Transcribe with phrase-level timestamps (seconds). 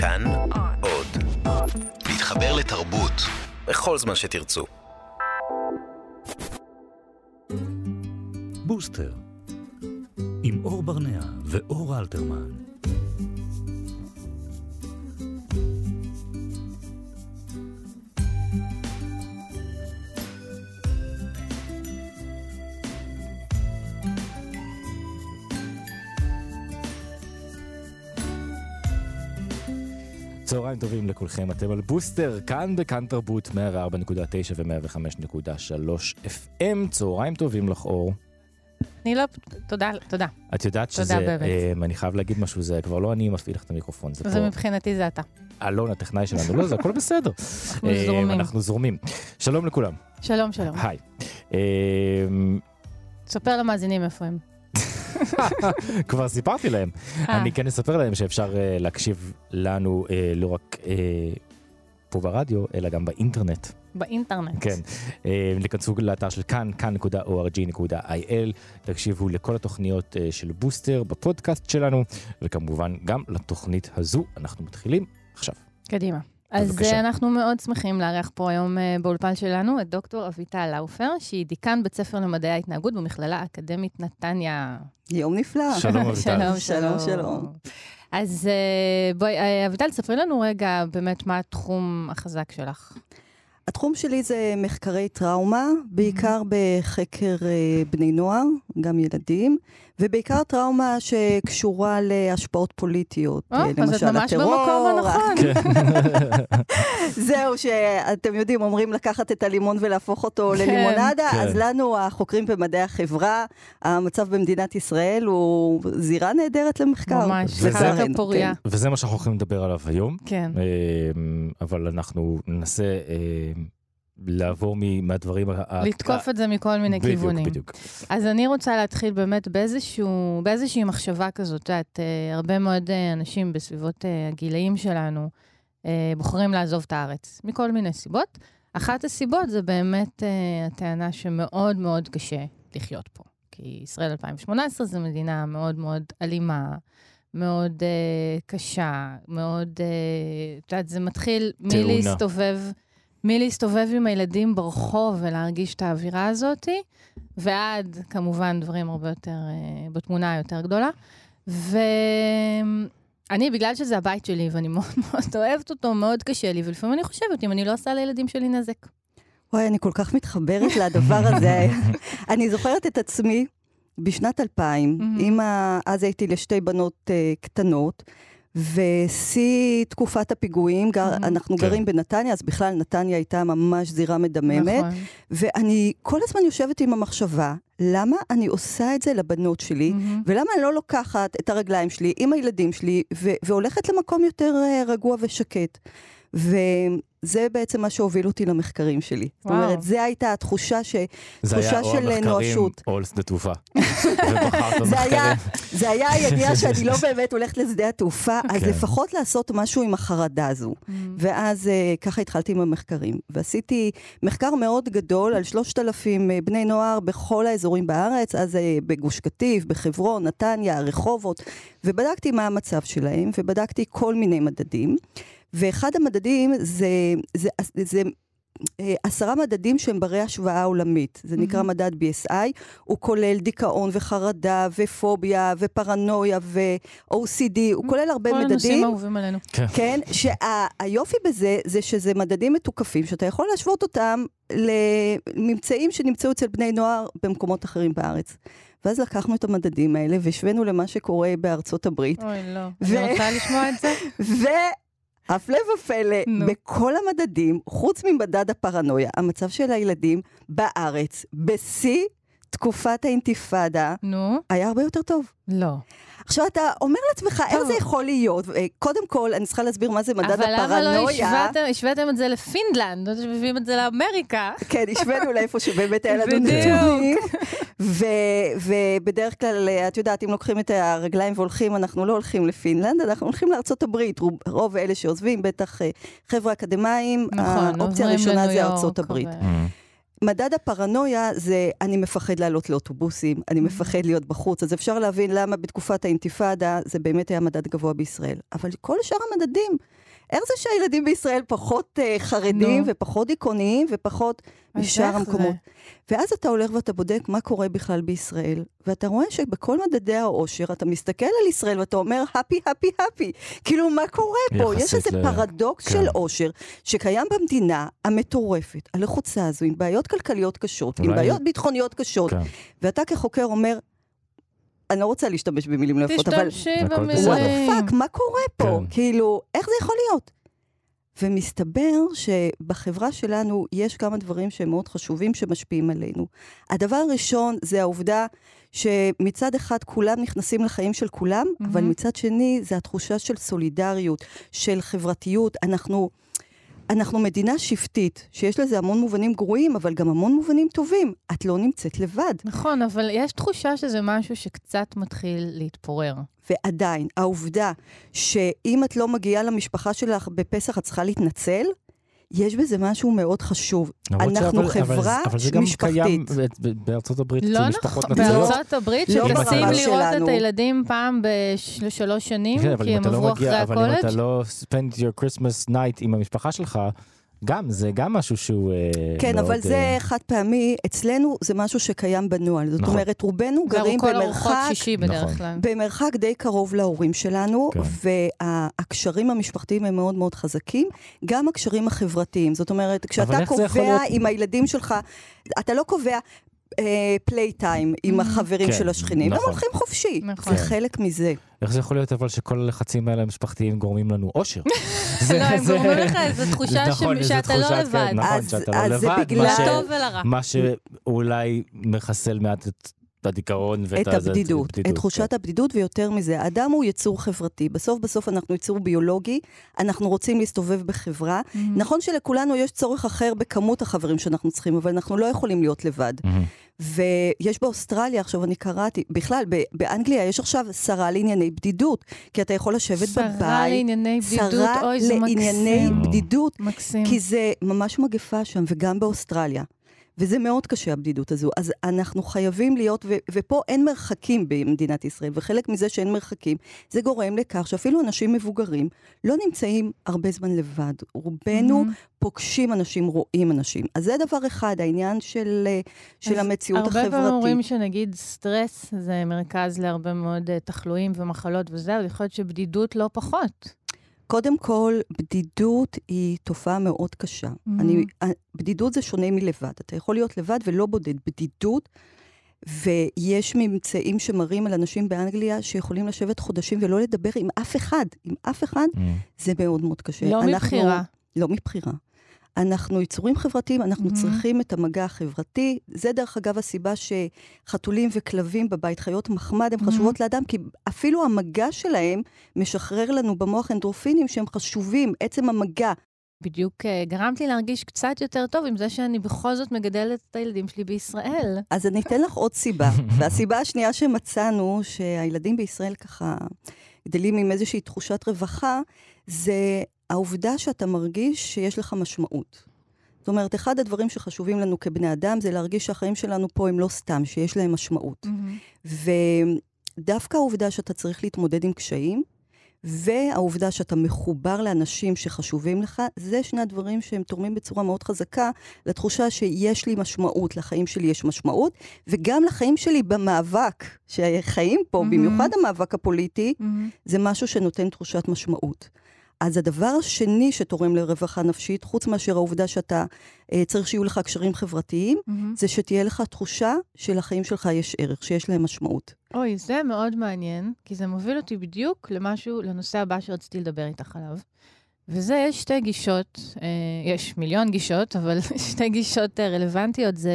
[0.00, 0.24] כאן
[0.80, 1.06] עוד.
[2.08, 3.12] להתחבר לתרבות
[3.66, 4.64] בכל זמן שתרצו.
[8.66, 9.12] בוסטר,
[10.42, 12.67] עם אור ברנע ואור אלתרמן.
[30.48, 33.54] צהריים טובים לכולכם, אתם על בוסטר, כאן בכאן תרבות 104.9
[34.56, 38.12] ו-105.3 FM, צהריים טובים לך אור.
[39.06, 39.24] אני לא,
[39.66, 40.26] תודה, תודה.
[40.54, 41.42] את יודעת שזה, באמת.
[41.42, 44.40] אה, אני חייב להגיד משהו, זה כבר לא אני מפעיל לך את המיקרופון, זה זה
[44.40, 45.22] פה מבחינתי זה אתה.
[45.62, 47.30] אלון הטכנאי שלנו, לא, זה הכל בסדר.
[47.74, 48.30] אנחנו אה, זורמים.
[48.30, 48.96] אנחנו זורמים.
[49.38, 50.76] שלום לכולם, שלום, שלום.
[50.82, 50.98] היי.
[51.54, 51.58] אה,
[53.26, 54.38] ספר למאזינים איפה הם.
[56.08, 56.90] כבר סיפרתי להם.
[57.28, 60.76] אה, אני כן אספר להם שאפשר אה, להקשיב לנו אה, לא רק
[62.10, 63.66] פה ברדיו, אלא גם באינטרנט.
[63.94, 64.56] באינטרנט.
[64.60, 64.80] כן.
[65.62, 72.04] תיכנסו לאתר של כאן, כאן.org.il, תקשיבו לכל התוכניות של בוסטר בפודקאסט שלנו,
[72.42, 74.24] וכמובן גם לתוכנית הזו.
[74.36, 75.54] אנחנו מתחילים עכשיו.
[75.88, 76.37] קדימה.
[76.50, 76.92] אז בבקשה.
[76.92, 81.46] אה, אנחנו מאוד שמחים לארח פה היום אה, באולפן שלנו את דוקטור אביטל לאופר, שהיא
[81.46, 84.78] דיקן בית ספר למדעי ההתנהגות במכללה האקדמית נתניה.
[85.10, 85.78] יום נפלא.
[85.78, 86.20] שלום אביטל.
[86.38, 87.52] שלום, שלום, שלום.
[88.12, 92.98] אז אה, בואי, אביטל, ספרי לנו רגע באמת מה התחום החזק שלך.
[93.68, 97.36] התחום שלי זה מחקרי טראומה, בעיקר בחקר
[97.90, 98.44] בני נוער,
[98.80, 99.58] גם ילדים,
[100.00, 104.56] ובעיקר טראומה שקשורה להשפעות פוליטיות, או, אה, אז את למשל ממש הטרור.
[104.56, 105.52] במקום הנכון.
[107.28, 110.62] זהו, שאתם יודעים, אומרים לקחת את הלימון ולהפוך אותו כן.
[110.62, 111.38] ללימונדה, כן.
[111.38, 113.44] אז לנו, החוקרים במדעי החברה,
[113.82, 117.26] המצב במדינת ישראל הוא זירה נהדרת למחקר.
[117.26, 118.52] ממש, וזה- לצערנו, קרקע פוריה.
[118.64, 120.50] וזה מה שאנחנו הולכים לדבר עליו היום, כן.
[120.56, 120.62] אה,
[121.60, 123.52] אבל אנחנו ננסה אה,
[124.26, 125.48] לעבור מהדברים...
[125.84, 127.44] לתקוף את זה מכל מיני בדיוק, כיוונים.
[127.44, 127.72] בדיוק.
[128.08, 131.62] אז אני רוצה להתחיל באמת באיזשהו, באיזושהי מחשבה כזאת.
[131.62, 135.28] את יודעת, אה, הרבה מאוד אה, אנשים בסביבות אה, הגילאים שלנו
[136.16, 138.38] בוחרים לעזוב את הארץ, מכל מיני סיבות.
[138.72, 140.22] אחת הסיבות זה באמת
[140.66, 142.44] הטענה שמאוד מאוד קשה
[142.74, 143.24] לחיות פה.
[143.50, 146.76] כי ישראל 2018 זו מדינה מאוד מאוד אלימה,
[147.34, 151.52] מאוד אה, קשה, מאוד, אה, את יודעת, זה מתחיל.
[151.60, 152.58] מלהסתובב,
[153.24, 156.82] מלהסתובב עם הילדים ברחוב ולהרגיש את האווירה הזאתי,
[157.36, 160.88] ועד כמובן דברים הרבה יותר, אה, בתמונה היותר גדולה.
[161.46, 167.04] ואני, בגלל שזה הבית שלי ואני מאוד מאוד אוהבת אותו, מאוד קשה לי, ולפעמים אני
[167.04, 168.86] חושבת, אם אני לא עושה לילדים שלי נזק.
[169.52, 171.66] וואי, אני כל כך מתחברת לדבר הזה.
[172.32, 173.46] אני זוכרת את עצמי
[173.98, 175.18] בשנת 2000, מהמם.
[175.18, 178.02] אימא, אז הייתי לשתי בנות uh, קטנות,
[178.74, 181.24] ושיא תקופת הפיגועים, גר, מהמם.
[181.24, 181.66] אנחנו כן.
[181.66, 184.98] גרים בנתניה, אז בכלל נתניה הייתה ממש זירה מדממת, נכון.
[185.30, 190.22] ואני כל הזמן יושבת עם המחשבה, למה אני עושה את זה לבנות שלי, מהמם.
[190.26, 194.82] ולמה אני לא לוקחת את הרגליים שלי עם הילדים שלי, ו- והולכת למקום יותר אה,
[194.86, 195.78] רגוע ושקט.
[196.34, 199.28] וזה בעצם מה שהוביל אותי למחקרים שלי.
[199.38, 199.64] זאת וואו.
[199.64, 200.96] אומרת, זו הייתה התחושה ש...
[201.42, 202.58] זה תחושה היה או של המחקרים.
[202.86, 203.52] או על שדה תעופה.
[204.90, 205.34] זה היה.
[205.72, 208.68] זה היה הידיעה שאני לא באמת הולכת לשדה התעופה, אז כן.
[208.68, 210.74] לפחות לעשות משהו עם החרדה הזו.
[210.88, 211.16] מהמם.
[211.18, 213.18] ואז אה, ככה התחלתי עם המחקרים.
[213.30, 213.90] ועשיתי
[214.22, 219.64] מחקר מאוד גדול על 3,000 אה, בני נוער בכל האזורים בארץ, אז אה, בגוש קטיף,
[219.64, 221.42] בחברון, נתניה, רחובות,
[221.84, 224.96] ובדקתי מה המצב שלהם, ובדקתי כל מיני מדדים.
[225.52, 226.88] ואחד המדדים זה,
[227.36, 228.02] זה, זה, זה
[228.80, 231.22] אה, עשרה מדדים שהם ברי השוואה עולמית.
[231.24, 231.70] זה נקרא מהמם.
[231.70, 232.52] מדד BSI,
[232.84, 238.84] הוא כולל דיכאון וחרדה ופוביה ופרנויה ו-OCD, הוא כולל הרבה כל הנושאים מדדים.
[238.84, 239.38] האהובים עלינו.
[239.74, 246.72] כן, שהיופי בזה, זה שזה מדדים מתוקפים, שאתה יכול להשוות אותם לממצאים שנמצאו אצל בני
[246.72, 248.36] נוער במקומות אחרים בארץ.
[248.84, 252.60] ואז לקחנו את המדדים האלה והשווינו למה שקורה בארצות הברית, אוי, לא.
[252.80, 253.94] ו- אני רוצה לשמוע את זה.
[255.30, 256.46] והפלא ופלא, נו.
[256.46, 262.04] בכל המדדים, חוץ ממדד הפרנויה, המצב של הילדים בארץ, בשיא
[262.50, 265.26] תקופת האינתיפאדה, נו, היה הרבה יותר טוב.
[265.48, 265.72] לא.
[266.26, 267.62] עכשיו אתה אומר לעצמך, איך.
[267.62, 268.44] זה יכול להיות?
[268.56, 271.30] אה, קודם כל, אני צריכה להסביר מה זה מדד אבל למה לא הפרנויה.
[271.30, 273.08] השוויתם- השוויתם את זה לפינלנד?
[273.08, 274.50] לא שמביאים את זה לאמריקה.
[274.68, 276.26] כן, השווינו לאיפה שבאמת היה לנו.
[276.38, 277.18] נתונים.
[277.80, 278.06] ו-
[278.66, 283.26] ובדרך כלל, אה, את יודעת, אם לוקחים את הרגליים והולכים, אנחנו לא הולכים לפינלנד, אנחנו
[283.26, 284.18] הולכים לארצות הברית.
[284.18, 285.90] רוב, רוב אלה שעוזבים, בטח אה,
[286.28, 289.28] חבר'ה אקדמאים, נכון, האופציה הראשונה זה ארצות הברית.
[290.24, 295.56] מדד הפרנויה זה אני מפחד לעלות לאוטובוסים, אני מפחד להיות בחוץ, אז אפשר להבין למה
[295.56, 298.38] בתקופת האינתיפאדה זה באמת היה מדד גבוה בישראל.
[298.52, 299.72] אבל כל שאר המדדים,
[300.32, 302.86] איך זה שהילדים בישראל פחות uh, חרדים נו.
[302.86, 304.42] ופחות דיכאוניים ופחות
[304.74, 305.54] משאר המקומות?
[306.10, 310.84] ואז אתה הולך ואתה בודק מה קורה בכלל בישראל, ואתה רואה שבכל מדדי העושר אתה
[310.86, 313.32] מסתכל על ישראל ואתה אומר, happy, happy, happy.
[313.64, 314.74] כאילו, מה קורה פה?
[314.76, 315.92] יש איזה ל- פרדוקס כן.
[315.92, 316.50] של עושר
[316.84, 322.40] שקיים במדינה המטורפת, הלחוצה הזו, עם בעיות כלכליות קשות, עם אולי- בעיות ביטחוניות קשות, כן.
[322.82, 323.78] ואתה כחוקר אומר,
[324.90, 327.24] אני לא רוצה להשתמש במילים לא יפות, אבל תשתמשי במילים.
[327.26, 328.64] what fuck, מה קורה פה?
[328.64, 328.86] כן.
[328.90, 330.30] כאילו, איך זה יכול להיות?
[331.22, 336.26] ומסתבר שבחברה שלנו יש כמה דברים שהם מאוד חשובים שמשפיעים עלינו.
[336.70, 338.26] הדבר הראשון זה העובדה
[338.72, 341.66] שמצד אחד כולם נכנסים לחיים של כולם, mm-hmm.
[341.66, 341.82] אבל.
[341.82, 345.56] מצד שני זה התחושה של סולידריות, של חברתיות.
[345.62, 346.10] אנחנו,
[346.90, 351.12] אנחנו מדינה שבטית, שיש לזה המון מובנים גרועים, אבל גם המון מובנים טובים.
[351.32, 352.34] את לא נמצאת לבד.
[352.44, 356.14] נכון, אבל יש תחושה שזה משהו שקצת מתחיל להתפורר.
[356.50, 357.72] ועדיין, העובדה
[358.12, 361.64] שאם את לא מגיעה למשפחה שלך בפסח, את צריכה להתנצל,
[362.30, 363.92] יש בזה משהו מאוד חשוב.
[364.12, 366.02] אנחנו אבל- אבל חברה זה- אבל זה גם משפחתית.
[366.02, 366.24] קיים
[366.84, 368.48] בארצות הברית, לא אצל משפחות נכון, נצרות.
[368.48, 370.24] בארצות הברית, לא שטסים לראות שלנו.
[370.24, 373.84] את הילדים פעם בשלוש שנים, כן, אבל כי הם לא עברו אחרי מגיע, אבל אם
[373.84, 373.98] הקולג'.
[373.98, 376.78] אתה לא spend your Christmas night עם המשפחה שלך,
[377.44, 378.76] גם, זה גם משהו שהוא אה,
[379.18, 382.70] כן, מאוד, אבל זה אה, חד פעמי, אצלנו זה משהו שקיים בנוהל.
[382.70, 382.94] זאת נכון.
[382.94, 384.68] אומרת, רובנו גרים כל ארוחות במרחק...
[384.68, 385.08] שישי נכון.
[385.08, 385.58] בדרך כלל.
[385.60, 387.80] במרחק די קרוב להורים שלנו, כן.
[388.40, 390.88] והקשרים המשפחתיים הם מאוד מאוד חזקים,
[391.24, 392.54] גם הקשרים החברתיים.
[392.54, 394.02] זאת אומרת, כשאתה קובע להיות?
[394.08, 394.94] עם הילדים שלך,
[395.58, 396.18] אתה לא קובע
[397.24, 398.22] פליי טיים עם Mhm.
[398.22, 399.50] החברים כן, של השכנים, הם נכון.
[399.52, 400.20] הולכים חופשי.
[400.24, 400.56] נכון.
[400.56, 401.32] זה חלק מזה.
[401.62, 404.62] איך זה יכול להיות אבל שכל הלחצים האלה המשפחתיים גורמים לנו אושר?
[405.26, 408.06] זה- לא, הם גורמים לך איזו תחושה נכון, שאתה לא תחושת, לבד.
[408.10, 410.22] כן, נכון, אז- שאתה לא אז זה לבד, לטוב ולרע.
[410.24, 412.88] מה שאולי מחסל מעט את
[413.28, 415.36] הדיכאון ואת את הבדידות, את תחושת כן.
[415.36, 417.68] הבדידות, ויותר מזה, האדם הוא יצור חברתי.
[417.68, 419.40] בסוף בסוף אנחנו יצור ביולוגי,
[419.78, 421.40] אנחנו רוצים להסתובב בחברה.
[421.76, 426.14] נכון שלכולנו יש צורך אחר בכמות החברים שאנחנו צריכים, אבל אנחנו לא יכולים להיות לבד.
[426.24, 426.44] מהמם.
[426.80, 432.04] ויש באוסטרליה, עכשיו אני קראתי, בכלל, באנגליה יש עכשיו שרה לענייני בדידות,
[432.34, 433.72] כי אתה יכול לשבת שרה בבית.
[433.72, 436.02] לענייני בדידות, שרה אוי, זה לענייני מקסים.
[436.02, 437.06] בדידות, מקסים.
[437.06, 439.64] כי זה ממש מגפה שם, וגם באוסטרליה.
[440.18, 441.50] וזה מאוד קשה, הבדידות הזו.
[441.56, 446.56] אז אנחנו חייבים להיות, ו- ופה אין מרחקים במדינת ישראל, וחלק מזה שאין מרחקים,
[446.90, 448.88] זה גורם לכך שאפילו אנשים מבוגרים
[449.24, 450.92] לא נמצאים הרבה זמן לבד.
[451.14, 451.92] רובנו מהמם.
[452.18, 453.86] פוגשים אנשים, רואים אנשים.
[453.94, 455.80] אז זה דבר אחד, העניין של, אה,
[456.20, 457.32] של המציאות הרבה פעמים החברתית.
[457.32, 463.10] אומרים שנגיד סטרס זה מרכז להרבה מאוד אה, תחלואים ומחלות וזהו, יכול להיות שבדידות לא
[463.12, 463.77] פחות.
[464.30, 467.48] קודם כל, בדידות היא תופעה מאוד קשה.
[467.48, 467.70] Mhm.
[467.80, 468.04] אני,
[468.54, 469.72] בדידות זה שונה מלבד.
[469.80, 471.14] אתה יכול להיות לבד ולא בודד.
[471.26, 471.88] בדידות,
[472.68, 478.06] ויש ממצאים שמראים על אנשים באנגליה שיכולים לשבת חודשים ולא לדבר עם אף אחד.
[478.24, 479.16] עם אף אחד, מהמם.
[479.38, 480.30] זה מאוד מאוד קשה.
[480.30, 481.02] לא אנחנו- מבחירה.
[481.36, 481.92] לא מבחירה.
[482.58, 484.14] אנחנו יצורים חברתיים, אנחנו Mhm.
[484.14, 485.78] צריכים את המגע החברתי.
[485.88, 489.86] זה דרך אגב הסיבה שחתולים וכלבים בבית, חיות מחמד, הן Mhm.
[489.90, 490.58] חשובות לאדם, כי
[490.88, 492.22] אפילו המגע שלהם
[492.56, 495.92] משחרר לנו במוח אנדרופינים שהם חשובים, עצם המגע.
[496.42, 500.36] בדיוק אה, גרמת לי להרגיש קצת יותר טוב עם זה שאני בכל זאת מגדלת את
[500.36, 501.58] הילדים שלי בישראל.
[501.70, 502.90] אז אני אתן לך עוד סיבה.
[503.18, 506.36] והסיבה השנייה שמצאנו, שהילדים בישראל ככה
[507.08, 508.80] גדלים עם איזושהי תחושת רווחה,
[509.26, 512.64] זה העובדה שאתה מרגיש שיש לך משמעות.
[513.18, 516.88] זאת אומרת, אחד הדברים שחשובים לנו כבני אדם זה להרגיש שהחיים שלנו פה הם לא
[516.88, 518.26] סתם, שיש להם משמעות.
[519.98, 522.22] ודווקא העובדה שאתה צריך להתמודד עם קשיים,
[522.84, 528.50] והעובדה שאתה מחובר לאנשים שחשובים לך, זה שני הדברים שהם תורמים בצורה מאוד חזקה
[528.86, 531.72] לתחושה שיש לי משמעות, לחיים שלי יש משמעות,
[532.06, 535.10] וגם לחיים שלי במאבק, שחיים פה, מהמם.
[535.10, 536.54] במיוחד המאבק הפוליטי,
[537.04, 538.88] זה משהו שנותן תחושת משמעות.
[539.40, 543.04] אז הדבר השני שתורם לרווחה נפשית, חוץ מאשר העובדה שאתה
[543.52, 545.18] אה, צריך שיהיו לך קשרים חברתיים,
[545.56, 549.14] זה שתהיה לך תחושה שלחיים שלך יש ערך, שיש להם משמעות.
[549.34, 554.16] אוי, זה מאוד מעניין, כי זה מוביל אותי בדיוק למשהו, לנושא הבא שרציתי לדבר איתך
[554.16, 554.38] עליו.
[555.08, 556.68] וזה, יש שתי גישות, אה,
[557.14, 558.38] יש מיליון גישות, אבל
[558.70, 560.16] שתי גישות אה, רלוונטיות.
[560.16, 560.32] זה,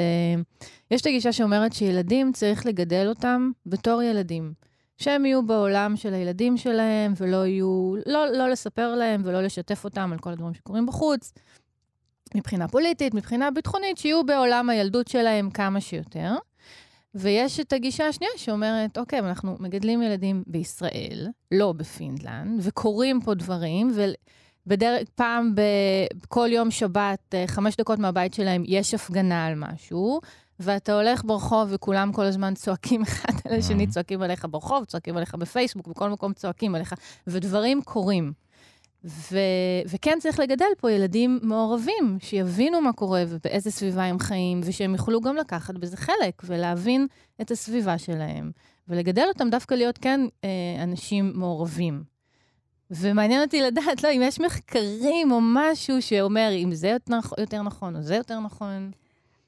[0.92, 4.54] יש את הגישה שאומרת שילדים, צריך לגדל אותם בתור ילדים.
[4.98, 10.10] שהם יהיו בעולם של הילדים שלהם, ולא יהיו, לא, לא לספר להם ולא לשתף אותם
[10.14, 11.34] על כל הדברים שקורים בחוץ.
[12.36, 16.36] מבחינה פוליטית, מבחינה ביטחונית, שיהיו בעולם הילדות שלהם כמה שיותר.
[17.16, 23.92] ויש את הגישה השנייה שאומרת, אוקיי, אנחנו מגדלים ילדים בישראל, לא בפינלנד, וקורים פה דברים,
[24.68, 25.62] בדרך, פעם, ב,
[26.28, 30.22] כל יום שבת, אה, חמש דקות מהבית שלהם, יש הפגנה על משהו,
[30.60, 35.36] ואתה הולך ברחוב וכולם כל הזמן צועקים אחד על השני, צועקים עליך ברחוב, צועקים עליך
[35.36, 36.94] בפייסבוק, בכל מקום צועקים עליך,
[37.28, 38.34] ודברים קורים.
[39.06, 44.94] ו- וכן צריך לגדל פה ילדים מעורבים, שיבינו מה קורה ובאיזה סביבה הם חיים, ושהם
[44.94, 47.08] יוכלו גם לקחת בזה חלק ולהבין
[47.42, 48.52] את הסביבה שלהם,
[48.88, 50.50] ולגדל אותם דווקא להיות כן אה,
[50.84, 52.04] אנשים מעורבים.
[52.92, 58.02] ומעניין אותי לדעת, לא, אם יש מחקרים או משהו שאומר אם זה יותר נכון או
[58.02, 58.92] זה יותר נכון.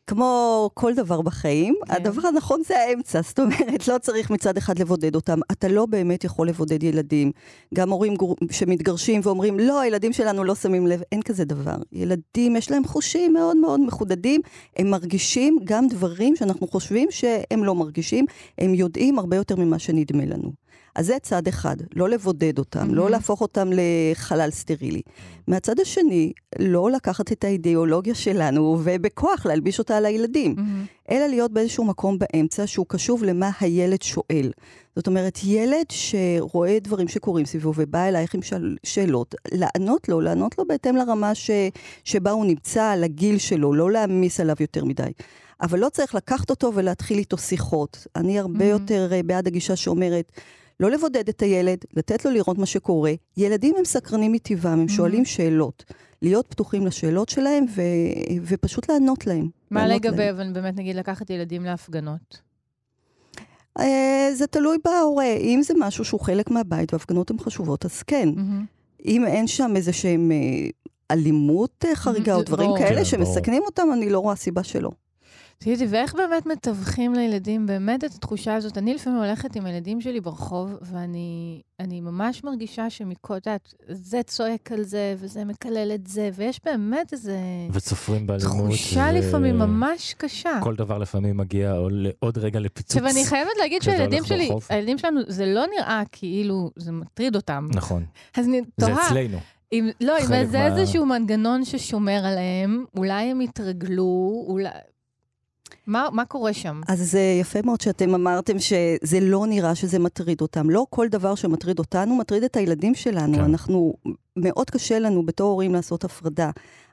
[0.08, 1.94] כמו כל דבר בחיים, כן.
[1.94, 3.22] הדבר הנכון זה האמצע.
[3.22, 5.40] זאת אומרת, לא צריך מצד אחד לבודד אותם.
[5.52, 7.32] אתה לא באמת יכול לבודד ילדים.
[7.74, 8.36] גם הורים גור...
[8.52, 11.76] שמתגרשים ואומרים, לא, הילדים שלנו לא שמים לב, אין כזה דבר.
[11.92, 14.42] ילדים, יש להם חושים מאוד מאוד מחודדים,
[14.76, 18.26] הם מרגישים גם דברים שאנחנו חושבים שהם לא מרגישים,
[18.58, 20.65] הם יודעים הרבה יותר ממה שנדמה לנו.
[20.96, 22.96] אז זה צד אחד, לא לבודד אותם, mm-hmm.
[22.96, 25.02] לא להפוך אותם לחלל סטרילי.
[25.48, 31.12] מהצד השני, לא לקחת את האידיאולוגיה שלנו ובכוח להלביש אותה על הילדים, mm-hmm.
[31.12, 34.52] אלא להיות באיזשהו מקום באמצע שהוא קשוב למה הילד שואל.
[34.96, 40.58] זאת אומרת, ילד שרואה דברים שקורים סביבו ובא אלייך עם שאל, שאלות, לענות לו, לענות
[40.58, 41.52] לו בהתאם לרמה ש,
[42.04, 45.12] שבה הוא נמצא, לגיל שלו, לא להעמיס עליו יותר מדי.
[45.62, 48.08] אבל לא צריך לקחת אותו ולהתחיל איתו שיחות.
[48.16, 48.64] אני הרבה mm-hmm.
[48.64, 50.32] יותר uh, בעד הגישה שאומרת,
[50.80, 53.14] לא לבודד את הילד, לתת לו לראות מה שקורה.
[53.38, 54.92] ילדים הם סקרנים מטבעם, הם mm-hmm.
[54.92, 55.84] שואלים שאלות.
[56.22, 57.82] להיות פתוחים לשאלות שלהם ו...
[58.44, 59.50] ופשוט לענות להם.
[59.72, 62.42] מה לגבי, אבל באמת נגיד לקחת ילדים להפגנות?
[63.80, 63.84] Uh,
[64.34, 65.26] זה תלוי בהורה.
[65.26, 68.30] אם זה משהו שהוא חלק מהבית והפגנות הן חשובות, אז כן.
[68.36, 69.06] Mm-hmm.
[69.06, 70.72] אם אין שם איזה שהם uh,
[71.12, 72.38] אלימות uh, חריגה mm-hmm.
[72.38, 73.66] או דברים בוא, כאלה כן, שמסכנים בוא.
[73.66, 74.92] אותם, אני לא רואה סיבה שלא.
[75.58, 78.78] תגידי, ואיך באמת מתווכים לילדים באמת את התחושה הזאת?
[78.78, 85.16] אני לפעמים הולכת עם הילדים שלי ברחוב, ואני ממש מרגישה שמקודת, זה צועק על זה,
[85.18, 87.38] וזה מקלל את זה, ויש באמת איזה...
[87.72, 88.66] וצופרים באלימות.
[88.66, 89.18] תחושה ו...
[89.18, 90.60] לפעמים ממש קשה.
[90.64, 91.76] כל דבר לפעמים מגיע
[92.20, 92.98] עוד רגע לפיצוץ.
[92.98, 94.68] עכשיו, אני חייבת להגיד שהילדים שלי, ברחוב.
[94.70, 97.68] הילדים שלנו, זה לא נראה כאילו זה מטריד אותם.
[97.74, 98.06] נכון.
[98.38, 98.96] אז אני תוהה...
[98.96, 99.38] זה אצלנו.
[99.72, 100.66] אם, לא, אם זה מה...
[100.68, 104.70] איזשהו מנגנון ששומר עליהם, אולי הם יתרגלו, אולי...
[105.88, 106.82] מה, מה קורה שם?
[106.88, 110.70] אז זה יפה מאוד שאתם אמרתם שזה לא נראה שזה מטריד אותם.
[110.70, 113.38] לא כל דבר שמטריד אותנו מטריד את הילדים שלנו.
[113.38, 113.44] כן.
[113.44, 113.94] אנחנו,
[114.38, 116.52] מאוד קשה לנו בתור הורים לעשות הפרדה.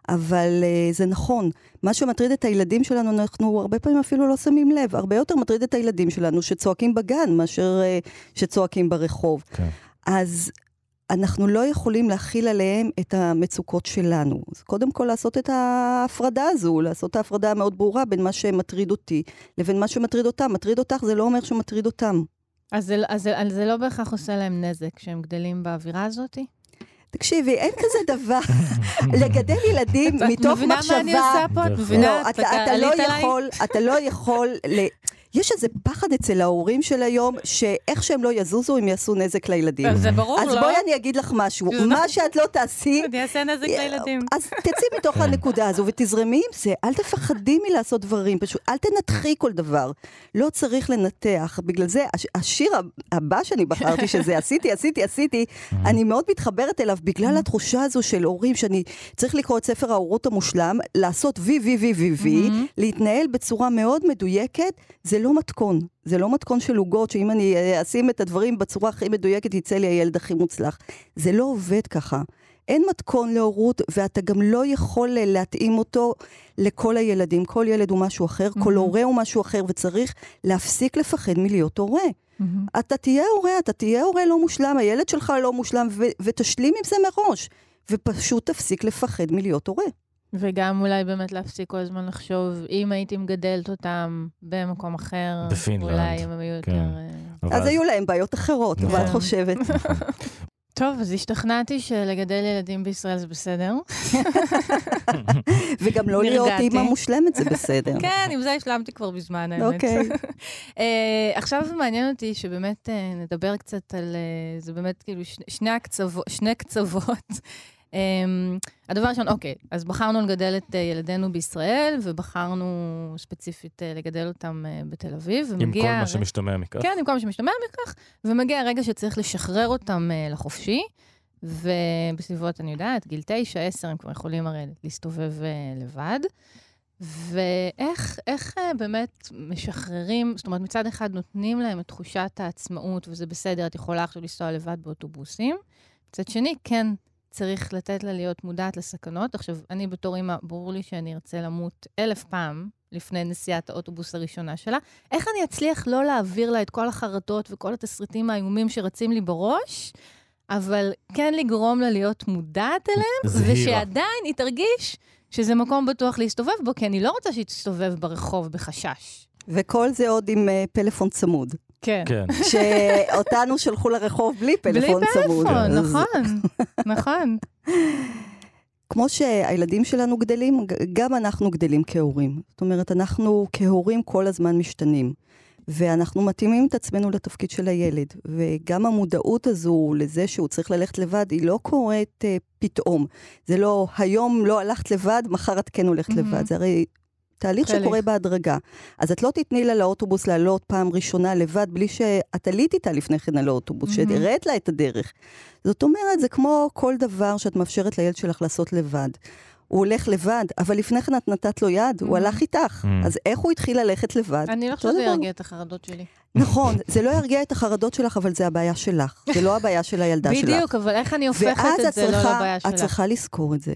[0.09, 1.51] אבל uh, זה נכון,
[1.83, 4.97] מה שמטריד את הילדים שלנו, אנחנו הרבה פעמים אפילו לא שמים לב.
[4.97, 9.45] הרבה יותר מטריד את הילדים שלנו שצועקים בגן מאשר uh, שצועקים ברחוב.
[9.53, 9.69] כן.
[10.07, 10.51] אז
[11.13, 14.43] אנחנו לא יכולים להכיל עליהם את המצוקות שלנו.
[14.55, 18.91] אז קודם כל לעשות את ההפרדה הזו, לעשות את ההפרדה המאוד ברורה בין מה שמטריד
[18.91, 19.23] אותי
[19.59, 20.53] לבין מה שמטריד אותם.
[20.53, 22.23] מטריד אותך זה לא אומר שמטריד אותם.
[22.73, 26.39] אז זה, אז, אז זה לא בהכרח עושה להם נזק כשהם גדלים באווירה הזאת?
[27.11, 28.41] תקשיבי, אין כזה דבר.
[29.21, 31.01] לגדל ילדים מתוך מחשבה...
[31.01, 31.67] את מבינה מה אני עושה פה?
[31.67, 32.23] את מבינה?
[32.23, 34.49] לא, אתה לא יכול, אתה לא יכול
[35.35, 39.97] יש איזה פחד אצל ההורים של היום, שאיך שהם לא יזוזו, הם יעשו נזק לילדים.
[39.97, 40.43] זה ברור, לא?
[40.43, 43.03] אז בואי אני אגיד לך משהו, מה שאת לא תעשי...
[43.05, 44.21] אני אעשה נזק לילדים.
[44.33, 49.35] אז תצאי מתוך הנקודה הזו ותזרמי עם זה, אל תפחדי מלעשות דברים, פשוט אל תנתחי
[49.39, 49.91] כל דבר.
[50.35, 51.61] לא צריך לנתח.
[51.65, 52.73] בגלל זה, השיר
[53.13, 55.45] הבא שאני בחרתי, שזה עשיתי, עשיתי, עשיתי,
[55.87, 58.83] אני מאוד מתחברת אליו בגלל התחושה הזו של הורים, שאני
[59.17, 64.03] צריך לקרוא את ספר ההורות המושלם, לעשות וי וי וי וי וי, להתנהל בצורה מאוד
[64.09, 64.73] מדויקת,
[65.03, 65.81] זה לא מתכון.
[66.05, 69.77] זה לא מתכון של עוגות, שאם אני אה, אשים את הדברים בצורה הכי מדויקת, יצא
[69.77, 70.79] לי הילד הכי מוצלח.
[71.17, 72.23] זה לא עובד ככה.
[72.69, 76.15] אין מתכון להורות, ואתה גם לא יכול אה, להתאים אותו
[76.59, 77.45] לכל הילדים.
[77.45, 78.65] כל ילד הוא משהו אחר, mm-hmm.
[78.65, 80.15] כל הורה הוא משהו אחר, וצריך
[80.45, 82.03] להפסיק לפחד מלהיות הורה.
[82.03, 82.45] Mm-hmm.
[82.79, 86.85] אתה תהיה הורה, אתה תהיה הורה לא מושלם, הילד שלך לא מושלם, ו- ותשלים עם
[86.85, 87.49] זה מראש.
[87.91, 89.85] ופשוט תפסיק לפחד מלהיות הורה.
[90.33, 95.83] וגם אולי באמת להפסיק כל הזמן לחשוב, אם הייתי מגדלת אותם במקום אחר, בפינלנד.
[95.83, 96.73] אולי הם היו יותר...
[96.73, 97.49] כן.
[97.53, 99.07] אז היו להם בעיות אחרות, מה את נכון.
[99.07, 99.57] חושבת?
[100.75, 103.75] טוב, אז השתכנעתי שלגדל ילדים בישראל זה בסדר.
[105.83, 107.95] וגם לא להיות אימא מושלמת זה בסדר.
[108.01, 109.75] כן, עם זה השלמתי כבר בזמן, האמת.
[109.75, 110.09] אוקיי.
[110.79, 115.23] אה, עכשיו מעניין אותי שבאמת אה, נדבר קצת על, אה, זה באמת כאילו
[116.29, 117.27] שני קצוות
[118.89, 122.65] הדבר הראשון, אוקיי, אז בחרנו לגדל את uh, ילדינו בישראל, ובחרנו
[123.19, 125.53] ספציפית uh, לגדל אותם uh, בתל אביב.
[125.61, 126.83] עם כל מה שמשתמע מכך.
[126.83, 127.95] כן, עם כל מה שמשתמע מכך,
[128.25, 130.83] ומגיע הרגע שצריך לשחרר אותם לחופשי,
[131.43, 135.33] ובסביבות, אני יודעת, גיל תשע, עשר, הם כבר יכולים הרי להסתובב
[135.77, 136.21] לבד.
[137.01, 143.67] ואיך איך, באמת משחררים, זאת אומרת, מצד אחד נותנים להם את תחושת העצמאות, וזה בסדר,
[143.67, 145.57] את יכולה עכשיו לנסוע לבד באוטובוסים.
[146.11, 146.87] מצד שני, כן
[147.33, 149.35] צריך לתת לה להיות מודעת לסכנות.
[149.35, 154.57] עכשיו, אני בתור אימא, ברור לי שאני ארצה למות אלף פעם לפני נסיעת האוטובוס הראשונה
[154.57, 154.79] שלה.
[155.13, 159.93] איך אני אצליח לא להעביר לה את כל החרטות וכל התסריטים האיומים שרצים לי בראש,
[160.51, 163.53] אבל כן לגרום לה להיות מודעת אליהם, זהירה.
[163.53, 164.97] ושעדיין היא תרגיש
[165.31, 169.27] שזה מקום בטוח להסתובב בו, כי אני לא רוצה שהיא תסתובב ברחוב בחשש.
[169.49, 171.55] וכל זה עוד עם uh, פלאפון צמוד.
[171.83, 172.05] כן.
[172.07, 172.25] כן.
[172.51, 175.47] שאותנו שלחו לרחוב בלי פלאפון בלי צמוד.
[175.47, 176.27] פלאפון, אז נכון,
[176.93, 177.37] נכון.
[178.91, 182.41] כמו שהילדים שלנו גדלים, גם אנחנו גדלים כהורים.
[182.51, 185.13] זאת אומרת, אנחנו כהורים כל הזמן משתנים.
[185.69, 188.07] ואנחנו מתאימים את עצמנו לתפקיד של הילד.
[188.25, 192.27] וגם המודעות הזו לזה שהוא צריך ללכת לבד, היא לא קורית uh,
[192.59, 193.07] פתאום.
[193.47, 196.29] זה לא, היום לא הלכת לבד, מחר את כן הולכת מהמם.
[196.29, 196.47] לבד.
[196.47, 196.85] זה הרי
[197.43, 197.83] תהליך תהליך.
[197.85, 198.59] שקורה בהדרגה.
[198.99, 203.19] אז את לא תתני לה לאוטובוס לעלות פעם ראשונה לבד, בלי שאת עלית איתה לפני
[203.19, 204.11] כן על האוטובוס, מהמם.
[204.17, 205.13] שהראית לה את הדרך.
[205.65, 209.09] זאת אומרת, זה כמו כל דבר שאת מאפשרת לילד שלך לעשות לבד.
[209.69, 212.21] הוא הולך לבד, אבל לפני כן את נתת לו יד, הוא Mhm.
[212.21, 212.85] הלך איתך.
[212.85, 213.07] Mhm.
[213.07, 214.45] אז איך הוא התחיל ללכת לבד?
[214.49, 215.03] אני לא חושבת שזה.
[215.03, 216.05] ירגיע את החרדות שלי.
[216.35, 219.25] נכון, זה לא ירגיע את החרדות שלך, אבל זה הבעיה שלך.
[219.35, 220.45] זה לא הבעיה של הילדה שלך.
[220.45, 222.75] בדיוק, אבל איך אני הופכת ואז את את זה לא לבעיה את שלך?
[222.75, 223.73] צריכה לזכור את זה.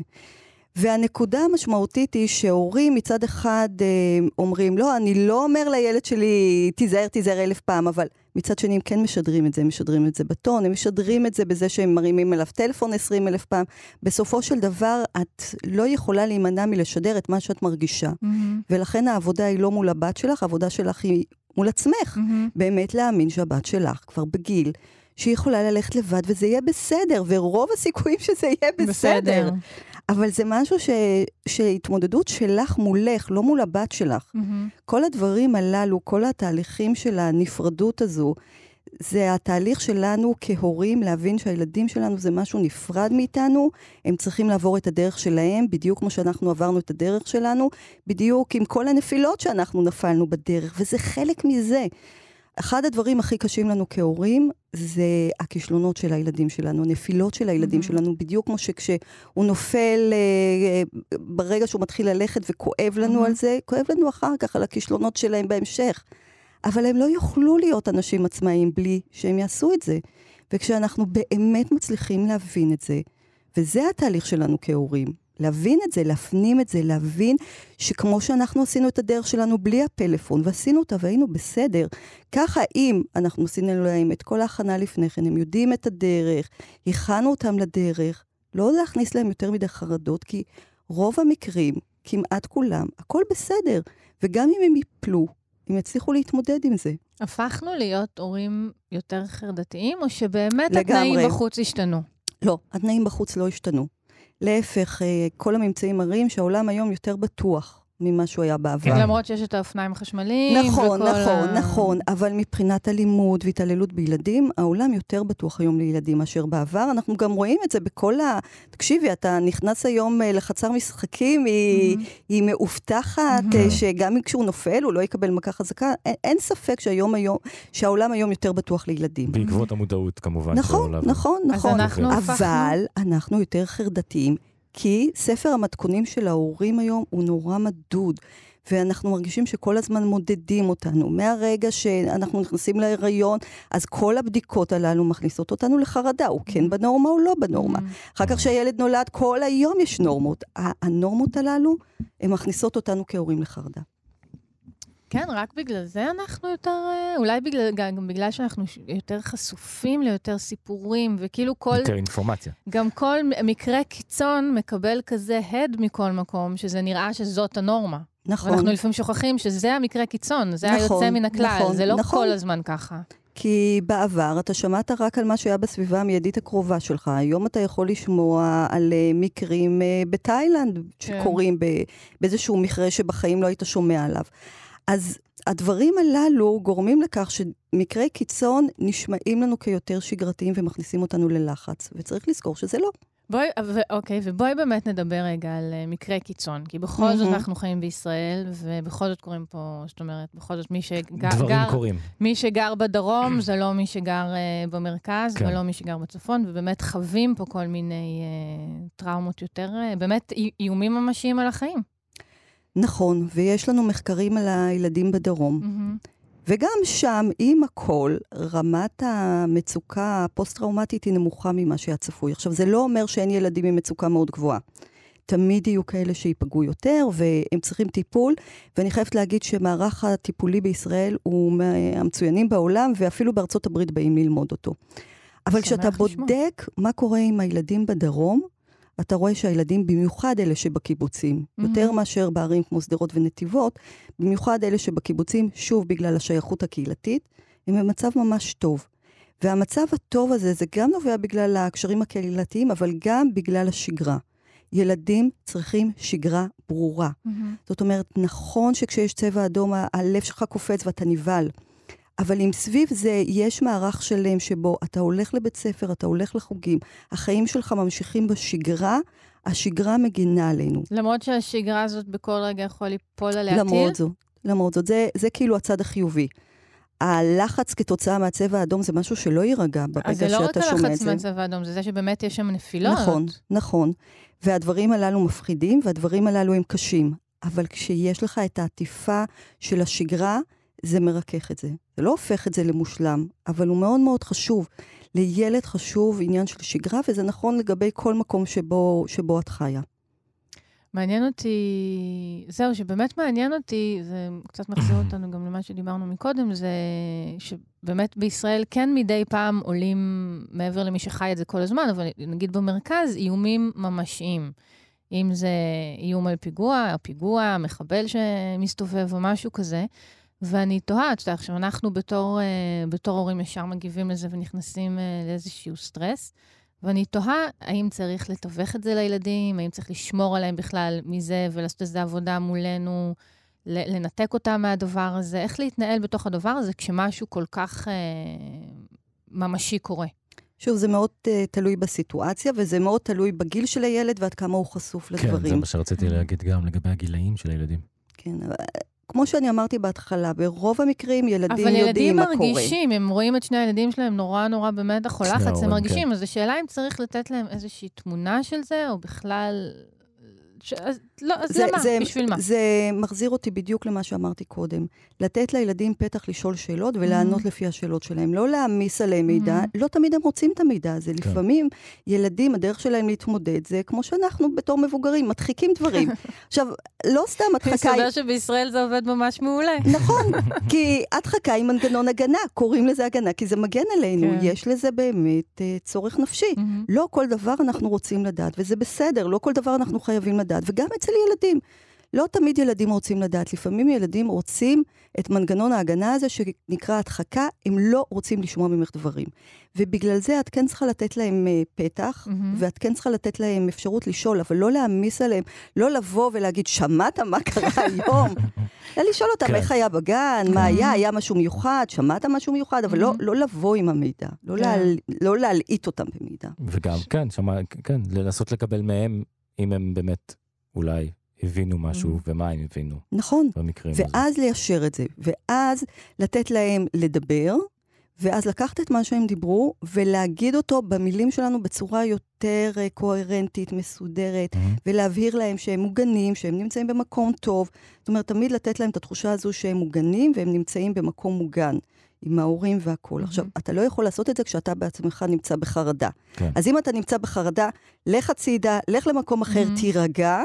[0.77, 3.87] והנקודה המשמעותית היא שהורים מצד אחד אה,
[4.39, 8.07] אומרים, לא, אני לא אומר לילד שלי, תיזהר, תיזהר אלף פעם, אבל
[8.37, 11.35] מצד שני הם כן משדרים את זה, הם משדרים את זה בטון, הם משדרים את
[11.35, 13.65] זה בזה שהם מרימים אליו טלפון עשרים אלף פעם.
[14.03, 18.11] בסופו של דבר, את לא יכולה להימנע מלשדר את מה שאת מרגישה.
[18.23, 21.25] מהמם, ולכן העבודה היא לא מול הבת שלך, העבודה שלך היא
[21.57, 22.17] מול עצמך.
[22.17, 22.49] מהמם.
[22.57, 24.73] באמת להאמין שהבת שלך כבר בגיל,
[25.17, 29.51] שהיא יכולה ללכת לבד וזה יהיה בסדר, ורוב הסיכויים שזה יהיה בסדר.
[30.09, 30.91] אבל זה משהו ש...
[31.49, 34.31] שהתמודדות שלך מולך, לא מול הבת שלך.
[34.35, 34.69] מהמם.
[34.85, 38.35] כל הדברים הללו, כל התהליכים של הנפרדות הזו,
[39.03, 43.71] זה התהליך שלנו כהורים להבין שהילדים שלנו זה משהו נפרד מאיתנו,
[44.05, 47.71] הם צריכים לעבור את הדרך שלהם, בדיוק כמו שאנחנו עברנו את הדרך שלנו,
[48.07, 51.87] בדיוק עם כל הנפילות שאנחנו נפלנו בדרך, וזה חלק מזה.
[52.57, 55.03] אחד הדברים הכי קשים לנו כהורים זה
[55.41, 57.99] הכישלונות של הילדים שלנו, הנפילות של הילדים מהמם.
[57.99, 60.83] שלנו, בדיוק כמו שכשהוא נופל אה, אה,
[61.21, 63.25] ברגע שהוא מתחיל ללכת וכואב לנו מהמם.
[63.25, 66.05] על זה, כואב לנו אחר כך על הכישלונות שלהם בהמשך.
[66.65, 69.99] אבל הם לא יוכלו להיות אנשים עצמאיים בלי שהם יעשו את זה.
[70.53, 73.01] וכשאנחנו באמת מצליחים להבין את זה,
[73.57, 75.09] וזה התהליך שלנו כהורים,
[75.41, 77.37] להבין את זה, להפנים את זה, להבין
[77.79, 81.87] שכמו שאנחנו עשינו את הדרך שלנו בלי הפלאפון, ועשינו אותה והיינו בסדר,
[82.33, 86.49] ככה אם אנחנו עשינו להם את כל ההכנה לפני כן, הם יודעים את הדרך,
[86.87, 90.43] הכנו אותם לדרך, לא להכניס להם יותר מדי חרדות, כי
[90.89, 93.81] רוב המקרים, כמעט כולם, הכל בסדר.
[94.23, 95.27] וגם אם הם ייפלו,
[95.69, 96.93] הם יצליחו להתמודד עם זה.
[97.21, 101.11] הפכנו להיות הורים יותר חרדתיים, או שבאמת לגמרי.
[101.11, 102.03] התנאים בחוץ השתנו?
[102.43, 103.87] לא, התנאים בחוץ לא השתנו.
[104.41, 108.91] להפך, אה, כל הממצאים מראים שהעולם היום יותר בטוח ממה שהוא היה בעבר.
[108.91, 109.01] כן.
[109.01, 111.59] למרות שיש את האופניים החשמליים, נכון, וכל נכון, ה...
[111.59, 116.91] נכון, אבל מבחינת אלימות והתעללות בילדים, העולם יותר בטוח היום לילדים מאשר בעבר.
[116.91, 118.39] אנחנו גם רואים את זה בכל ה...
[118.71, 122.07] תקשיבי, אתה נכנס היום אה, לחצר משחקים, היא, מהמם.
[122.29, 123.45] היא מאובטחת.
[123.55, 125.93] אה, שגם כשהוא נופל הוא לא יקבל מכה חזקה.
[126.07, 127.37] אין, אין ספק שהיום היום,
[127.73, 129.33] שהעולם היום יותר בטוח לילדים.
[129.33, 130.55] בעקבות המודעות, כמובן.
[130.59, 131.81] נכון, נכון, אז נכון.
[131.81, 132.37] אנחנו הפכנו...
[132.37, 134.37] אבל אנחנו יותר חרדתיים,
[134.79, 138.21] כי ספר המתכונים של ההורים היום הוא נורא מדוד.
[138.71, 141.09] ואנחנו מרגישים שכל הזמן מודדים אותנו.
[141.09, 143.39] מהרגע שאנחנו נכנסים להיריון,
[143.71, 147.79] אז כל הבדיקות הללו מכניסות אותנו לחרדה, הוא כן בנורמה או לא בנורמה.
[147.79, 147.93] מהמם.
[148.17, 150.45] אחר כך כשהילד נולד, כל היום יש נורמות.
[150.57, 151.77] הנורמות הללו,
[152.21, 153.81] הן מכניסות אותנו כהורים לחרדה.
[155.11, 160.39] כן, רק בגלל זה אנחנו יותר, אה, אולי בגלל, גם בגלל שאנחנו יותר חשופים ליותר
[160.39, 162.53] סיפורים, וכאילו כל, יותר אינפורמציה.
[162.69, 167.99] גם כל מקרה קיצון מקבל כזה הד מכל מקום, שזה נראה שזאת הנורמה.
[168.27, 168.51] נכון.
[168.51, 172.19] ואנחנו לפעמים שוכחים שזה המקרה קיצון, זה נכון, היוצא מן הכלל, נכון, זה לא נכון.
[172.19, 173.01] כל הזמן ככה.
[173.39, 177.09] כי בעבר אתה שמעת רק על מה שהיה בסביבה המיידית הקרובה שלך.
[177.09, 181.19] היום אתה יכול לשמוע על uh, מקרים uh, בתאילנד כן.
[181.21, 181.83] שקורים ב-
[182.21, 184.23] באיזשהו מכרה שבחיים לא היית שומע עליו.
[184.87, 192.29] אז הדברים הללו גורמים לכך שמקרי קיצון נשמעים לנו כיותר שגרתיים ומכניסים אותנו ללחץ, וצריך
[192.29, 192.91] לזכור שזה לא.
[193.31, 197.35] בואי, ו- אוקיי, ובואי באמת נדבר רגע על uh, מקרה קיצון, כי בכל זאת מהמם.
[197.35, 201.71] אנחנו חיים בישראל, ובכל זאת קורים פה, זאת אומרת, בכל זאת מי שגר, דברים גר,
[201.71, 201.95] קורים.
[202.21, 204.27] מי שגר בדרום זה לא מי שגר
[204.67, 205.47] uh, במרכז, כן.
[205.47, 210.51] ולא מי שגר בצפון, ובאמת חווים פה כל מיני uh, טראומות יותר, uh, באמת אי-
[210.61, 211.83] איומים ממשיים על החיים.
[212.77, 215.97] נכון, ויש לנו מחקרים על הילדים בדרום, מהמם.
[216.49, 222.33] וגם שם, עם הכל, רמת המצוקה הפוסט-טראומטית היא נמוכה ממה שהיה צפוי.
[222.33, 224.59] עכשיו, זה לא אומר שאין ילדים עם מצוקה מאוד גבוהה.
[225.27, 228.35] תמיד יהיו כאלה שייפגעו יותר, והם צריכים טיפול,
[228.77, 234.75] ואני חייבת להגיד שמערך הטיפולי בישראל הוא מהמצוינים בעולם, ואפילו בארצות הברית באים ללמוד אותו.
[235.47, 236.13] אבל כשאתה בודק
[236.59, 236.67] לשמוע.
[236.77, 238.43] מה קורה עם הילדים בדרום,
[239.01, 241.63] אתה רואה שהילדים, במיוחד אלה שבקיבוצים, mm-hmm.
[241.63, 243.79] יותר מאשר בערים כמו שדרות ונתיבות,
[244.19, 247.29] במיוחד אלה שבקיבוצים, שוב בגלל השייכות הקהילתית,
[247.67, 248.87] הם במצב ממש טוב.
[249.43, 254.19] והמצב הטוב הזה, זה גם נובע בגלל הקשרים הקהילתיים, אבל גם בגלל השגרה.
[254.73, 257.09] ילדים צריכים שגרה ברורה.
[257.09, 257.31] Mm-hmm.
[257.69, 261.51] זאת אומרת, נכון שכשיש צבע אדום, הלב שלך קופץ ואתה נבהל.
[262.19, 266.79] אבל אם סביב זה יש מערך שלם שבו אתה הולך לבית ספר, אתה הולך לחוגים,
[267.13, 268.99] החיים שלך ממשיכים בשגרה,
[269.47, 270.83] השגרה מגינה עלינו.
[270.91, 273.63] למרות שהשגרה הזאת בכל רגע יכול ליפול עליה טיל?
[273.63, 274.13] למרות זאת,
[274.45, 274.87] למרות זאת.
[274.87, 276.29] זה, זה כאילו הצד החיובי.
[277.01, 280.61] הלחץ כתוצאה מהצבע האדום זה משהו שלא יירגע ברגע שאתה שומע את זה.
[280.61, 282.93] אז זה לא רק הלחץ מהצבע האדום, זה זה שבאמת יש שם נפילות.
[282.93, 283.93] נכון, נכון.
[284.43, 287.13] והדברים הללו מפחידים, והדברים הללו הם קשים.
[287.43, 289.25] אבל כשיש לך את העטיפה
[289.61, 290.41] של השגרה,
[290.83, 291.71] זה מרכך את זה.
[291.97, 294.69] זה לא הופך את זה למושלם, אבל הוא מאוד מאוד חשוב.
[295.15, 299.81] לילד חשוב עניין של שגרה, וזה נכון לגבי כל מקום שבו, שבו את חיה.
[300.95, 301.59] מעניין אותי,
[302.49, 306.69] זהו, שבאמת מעניין אותי, זה קצת מחזיר אותנו גם למה שדיברנו מקודם, זה
[307.39, 309.99] שבאמת בישראל כן מדי פעם עולים,
[310.51, 314.53] מעבר למי שחי את זה כל הזמן, אבל נגיד במרכז, איומים ממשיים.
[315.13, 315.49] אם זה
[315.99, 319.85] איום על פיגוע, או פיגוע, מחבל שמסתובב או משהו כזה.
[320.43, 325.29] ואני תוהה, את יודעת, עכשיו אנחנו בתור, uh, בתור הורים ישר מגיבים לזה ונכנסים uh,
[325.29, 326.33] לאיזשהו סטרס,
[326.83, 331.83] ואני תוהה האם צריך לתווך את זה לילדים, האם צריך לשמור עליהם בכלל מזה ולעשות
[331.83, 333.15] איזו עבודה מולנו,
[333.67, 337.91] לנתק אותם מהדבר הזה, איך להתנהל בתוך הדבר הזה כשמשהו כל כך uh,
[339.31, 340.07] ממשי קורה.
[340.59, 344.67] שוב, זה מאוד uh, תלוי בסיטואציה, וזה מאוד תלוי בגיל של הילד ועד כמה הוא
[344.67, 345.43] חשוף לדברים.
[345.43, 347.81] כן, זה מה שרציתי להגיד גם לגבי הגילאים של הילדים.
[348.17, 348.35] כן,
[349.09, 352.35] כמו שאני אמרתי בהתחלה, ברוב המקרים ילדים יודעים מה קורה.
[352.35, 355.71] אבל ילדים מרגישים, הם רואים את שני הילדים שלהם נורא נורא במתח או לחץ, הם
[355.71, 356.09] מרגישים.
[356.09, 356.13] כן.
[356.13, 359.71] אז השאלה אם צריך לתת להם איזושהי תמונה של זה, או בכלל
[360.67, 360.73] ש...
[360.73, 361.79] אז, לא, אז זה, למה?
[361.79, 362.37] זה, בשביל מה?
[362.39, 362.59] זה
[362.93, 364.87] מחזיר אותי בדיוק למה שאמרתי קודם.
[365.21, 367.47] לתת לילדים פתח לשאול שאלות ולענות mm-hmm.
[367.47, 368.35] לפי השאלות שלהם.
[368.35, 369.81] לא להעמיס עליהם מידע, mm-hmm.
[369.81, 371.13] לא תמיד הם רוצים את המידע הזה.
[371.15, 371.31] כן.
[371.31, 371.69] לפעמים
[372.07, 376.09] ילדים, הדרך שלהם להתמודד זה כמו שאנחנו בתור מבוגרים, מדחיקים דברים.
[376.49, 376.67] עכשיו,
[377.07, 377.75] לא סתם הדחקה...
[377.75, 379.77] מסתבר שבישראל זה עובד ממש מעולה.
[379.93, 380.33] נכון,
[380.71, 384.31] כי הדחקה היא מנגנון הגנה, קוראים לזה הגנה, כי זה מגן עלינו.
[384.31, 384.39] כן.
[384.43, 386.53] יש לזה באמת uh, צורך נפשי.
[386.57, 386.85] Mm-hmm.
[386.89, 390.56] לא כל דבר אנחנו רוצים לדעת, וזה בסדר, לא כל דבר אנחנו חייבים לדעת.
[390.57, 391.61] לדעת, וגם אצל ילדים.
[392.13, 394.83] לא תמיד ילדים רוצים לדעת, לפעמים ילדים רוצים
[395.21, 399.27] את מנגנון ההגנה הזה שנקרא הדחקה, הם לא רוצים לשמוע ממך דברים.
[399.77, 402.33] ובגלל זה את כן צריכה לתת להם uh, פתח, mm-hmm.
[402.57, 405.45] ואת כן צריכה לתת להם אפשרות לשאול, אבל לא להעמיס עליהם,
[405.77, 408.29] לא לבוא ולהגיד, שמעת מה קרה היום?
[408.99, 409.55] אלא לשאול אותם כן.
[409.55, 413.77] איך היה בגן, מה היה, היה משהו מיוחד, שמעת משהו מיוחד, אבל לא, לא לבוא
[413.77, 414.63] עם המידע, לא, כן.
[414.63, 416.49] להל, לא להלעיט אותם במידע.
[416.59, 419.23] וגם, כן, שמה, כן, לנסות לקבל מהם,
[419.59, 420.35] אם הם באמת
[420.77, 421.11] אולי
[421.43, 422.21] הבינו משהו, mm.
[422.27, 422.97] ומה הם הבינו.
[423.13, 423.51] נכון.
[423.57, 424.19] במקרים ואז הזה.
[424.19, 425.85] ואז ליישר את זה, ואז
[426.19, 427.57] לתת להם לדבר,
[428.21, 434.55] ואז לקחת את מה שהם דיברו, ולהגיד אותו במילים שלנו בצורה יותר uh, קוהרנטית, מסודרת,
[434.55, 434.81] mm-hmm.
[434.87, 437.71] ולהבהיר להם שהם מוגנים, שהם נמצאים במקום טוב.
[437.99, 441.77] זאת אומרת, תמיד לתת להם את התחושה הזו שהם מוגנים, והם נמצאים במקום מוגן.
[442.23, 443.23] עם ההורים והכול.
[443.23, 443.25] Mm-hmm.
[443.25, 446.09] עכשיו, אתה לא יכול לעשות את זה כשאתה בעצמך נמצא בחרדה.
[446.33, 446.51] כן.
[446.55, 447.69] אז אם אתה נמצא בחרדה,
[448.07, 449.81] לך הצידה, לך למקום אחר, mm-hmm.
[449.81, 450.43] תירגע,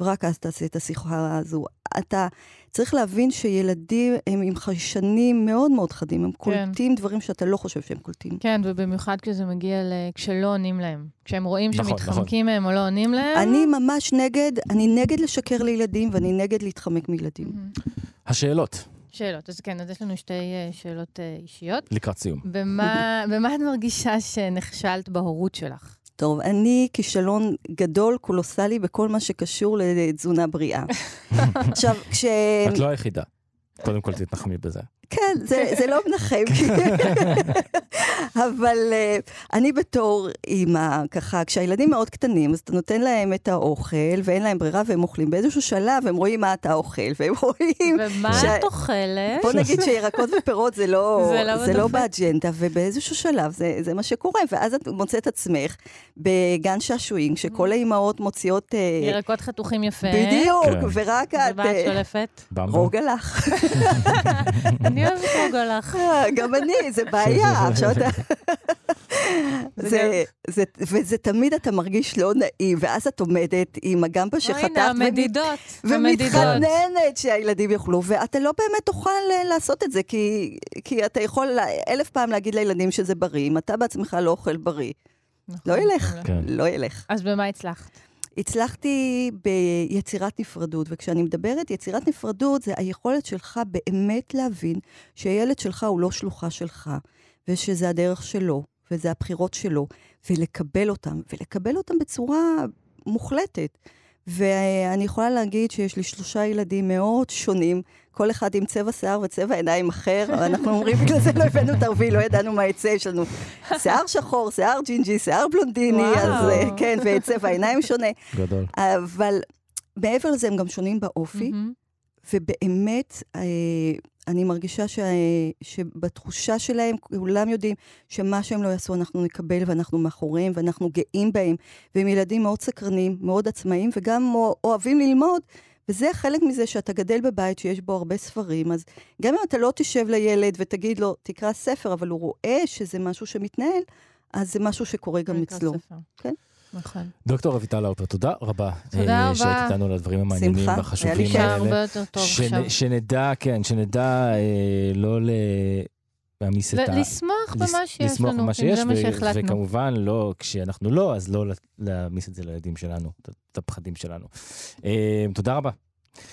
[0.00, 1.64] ורק אז תעשה את השיחה הזו.
[1.98, 2.28] אתה
[2.70, 6.36] צריך להבין שילדים הם עם חיישנים מאוד מאוד חדים, הם כן.
[6.38, 8.38] קולטים דברים שאתה לא חושב שהם קולטים.
[8.38, 9.92] כן, ובמיוחד כשזה מגיע ל...
[10.14, 11.06] כשלא עונים להם.
[11.24, 12.62] כשהם רואים נכון, שמתחמקים נכון.
[12.62, 13.38] מהם או לא עונים להם.
[13.38, 17.52] אני ממש נגד, אני נגד לשקר לילדים ואני נגד להתחמק מילדים.
[18.26, 18.84] השאלות.
[19.12, 19.48] שאלות.
[19.48, 21.84] אז כן, אז יש לנו שתי uh, שאלות uh, אישיות.
[21.90, 22.40] לקראת סיום.
[22.44, 25.96] במה, במה את מרגישה שנכשלת בהורות שלך?
[26.16, 30.84] טוב, אני כישלון גדול, קולוסלי, בכל מה שקשור לתזונה בריאה.
[31.54, 32.24] עכשיו, כש...
[32.68, 33.22] את לא היחידה.
[33.84, 34.80] קודם כל תתנחמי בזה.
[35.10, 36.44] כן, זה, זה לא מנחם.
[38.36, 44.20] אבל uh, אני בתור אימא, ככה, כשהילדים מאוד קטנים, אז אתה נותן להם את האוכל,
[44.24, 45.30] ואין להם ברירה, והם אוכלים.
[45.30, 47.98] באיזשהו שלב הם רואים מה אתה אוכל, והם רואים...
[48.00, 48.44] ומה ש...
[48.44, 49.42] את אוכלת?
[49.42, 53.94] בוא נגיד שירקות ופירות זה לא, זה לא, זה לא באג'נדה, ובאיזשהו שלב זה, זה
[53.94, 54.40] מה שקורה.
[54.52, 55.76] ואז את מוצאת עצמך
[56.16, 58.74] בגן שעשועים, שכל האימהות מוציאות...
[58.74, 60.06] Uh, ירקות חתוכים יפה.
[60.14, 60.86] בדיוק, כן.
[60.92, 61.40] ורק את...
[61.54, 62.42] ומה את שולפת?
[62.56, 63.48] רוגע לך.
[64.96, 65.96] אני אוהבת רוגלח.
[65.96, 67.68] אה, גם אני, זה בעיה.
[67.68, 68.08] עכשיו אתה...
[69.76, 74.86] זה, זה, וזה תמיד אתה מרגיש לא נעים, ואז את עומדת עם הגמבה שחתכת, הנה,
[74.86, 75.58] המדידות.
[75.84, 81.48] ומתחננת שהילדים יאכלו, ואתה לא באמת תוכל אה, לעשות את זה, כי, כי אתה יכול
[81.88, 84.92] אלף פעם להגיד לילדים שזה בריא, אם אתה בעצמך לא אוכל בריא.
[85.48, 86.40] נכון, לא ילך, כן.
[86.46, 87.04] לא ילך.
[87.08, 87.90] אז במה הצלחת?
[88.38, 94.80] הצלחתי ביצירת נפרדות, וכשאני מדברת יצירת נפרדות, זה היכולת שלך באמת להבין
[95.14, 96.90] שהילד שלך הוא לא שלוחה שלך,
[97.48, 99.86] ושזה הדרך שלו, וזה הבחירות שלו,
[100.30, 102.64] ולקבל אותם, ולקבל אותם בצורה
[103.06, 103.78] מוחלטת.
[104.26, 107.82] ואני יכולה להגיד שיש לי שלושה ילדים מאוד שונים,
[108.16, 111.82] כל אחד עם צבע שיער וצבע עיניים אחר, אנחנו אומרים, בגלל זה לא הבאנו את
[111.82, 113.22] הרביעי, לא ידענו מה יצא, יש לנו
[113.78, 118.06] שיער שחור, שיער ג'ינג'י, שיער בלונדיני, אז אה, כן, וצבע עיניים שונה.
[118.36, 118.64] גדול.
[118.76, 119.38] אבל
[119.96, 121.52] מעבר לזה, הם גם שונים באופי,
[122.34, 123.42] ובאמת, אה,
[124.28, 124.98] אני מרגישה ש...
[125.60, 127.74] שבתחושה שלהם, כולם יודעים
[128.08, 131.56] שמה שהם לא יעשו, אנחנו נקבל ואנחנו מאחוריהם ואנחנו גאים בהם.
[131.94, 135.42] והם ילדים מאוד סקרנים, מאוד עצמאיים, וגם אוהבים ללמוד.
[135.88, 138.84] וזה חלק מזה שאתה גדל בבית שיש בו הרבה ספרים, אז
[139.22, 143.26] גם אם אתה לא תשב לילד ותגיד לו, תקרא ספר, אבל הוא רואה שזה משהו
[143.26, 143.82] שמתנהל,
[144.32, 145.72] אז זה משהו שקורה גם אצלו.
[146.16, 146.34] כן?
[146.74, 147.10] נכון.
[147.26, 148.70] דוקטור אביטל לאופר, תודה רבה.
[148.90, 149.34] תודה אה, רבה.
[149.34, 151.26] שהיית איתנו לדברים המעניינים והחשובים האלה.
[151.26, 152.70] שמחה, היה לי הרבה יותר טוב עכשיו.
[152.70, 155.95] שנדע, כן, שנדע אה, לא להעמיס
[156.82, 157.00] את ה...
[157.00, 159.42] לשמוח במה שיש לנו, אם זה מה שהחלטנו.
[159.44, 161.44] וכמובן, לא, כשאנחנו לא, אז לא
[161.78, 163.10] להעמיס את זה לילדים שלנו,
[163.52, 164.26] את הפחדים שלנו.
[164.84, 165.70] אה, תודה רבה.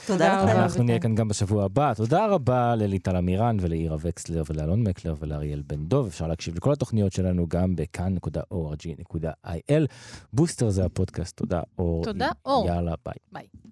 [0.07, 0.57] תודה לכם.
[0.57, 1.93] אנחנו נהיה כאן גם בשבוע הבא.
[1.93, 6.07] תודה רבה לליטל אמירן ולעירה וקסלר ולאלון מקלר ולאריאל בן דוב.
[6.07, 9.73] אפשר להקשיב לכל התוכניות שלנו גם בכאן.org.il.
[10.33, 11.37] בוסטר זה הפודקאסט.
[11.37, 12.03] תודה אור.
[12.03, 12.67] תודה אור.
[12.67, 13.15] יאללה, ביי.
[13.31, 13.63] ביי.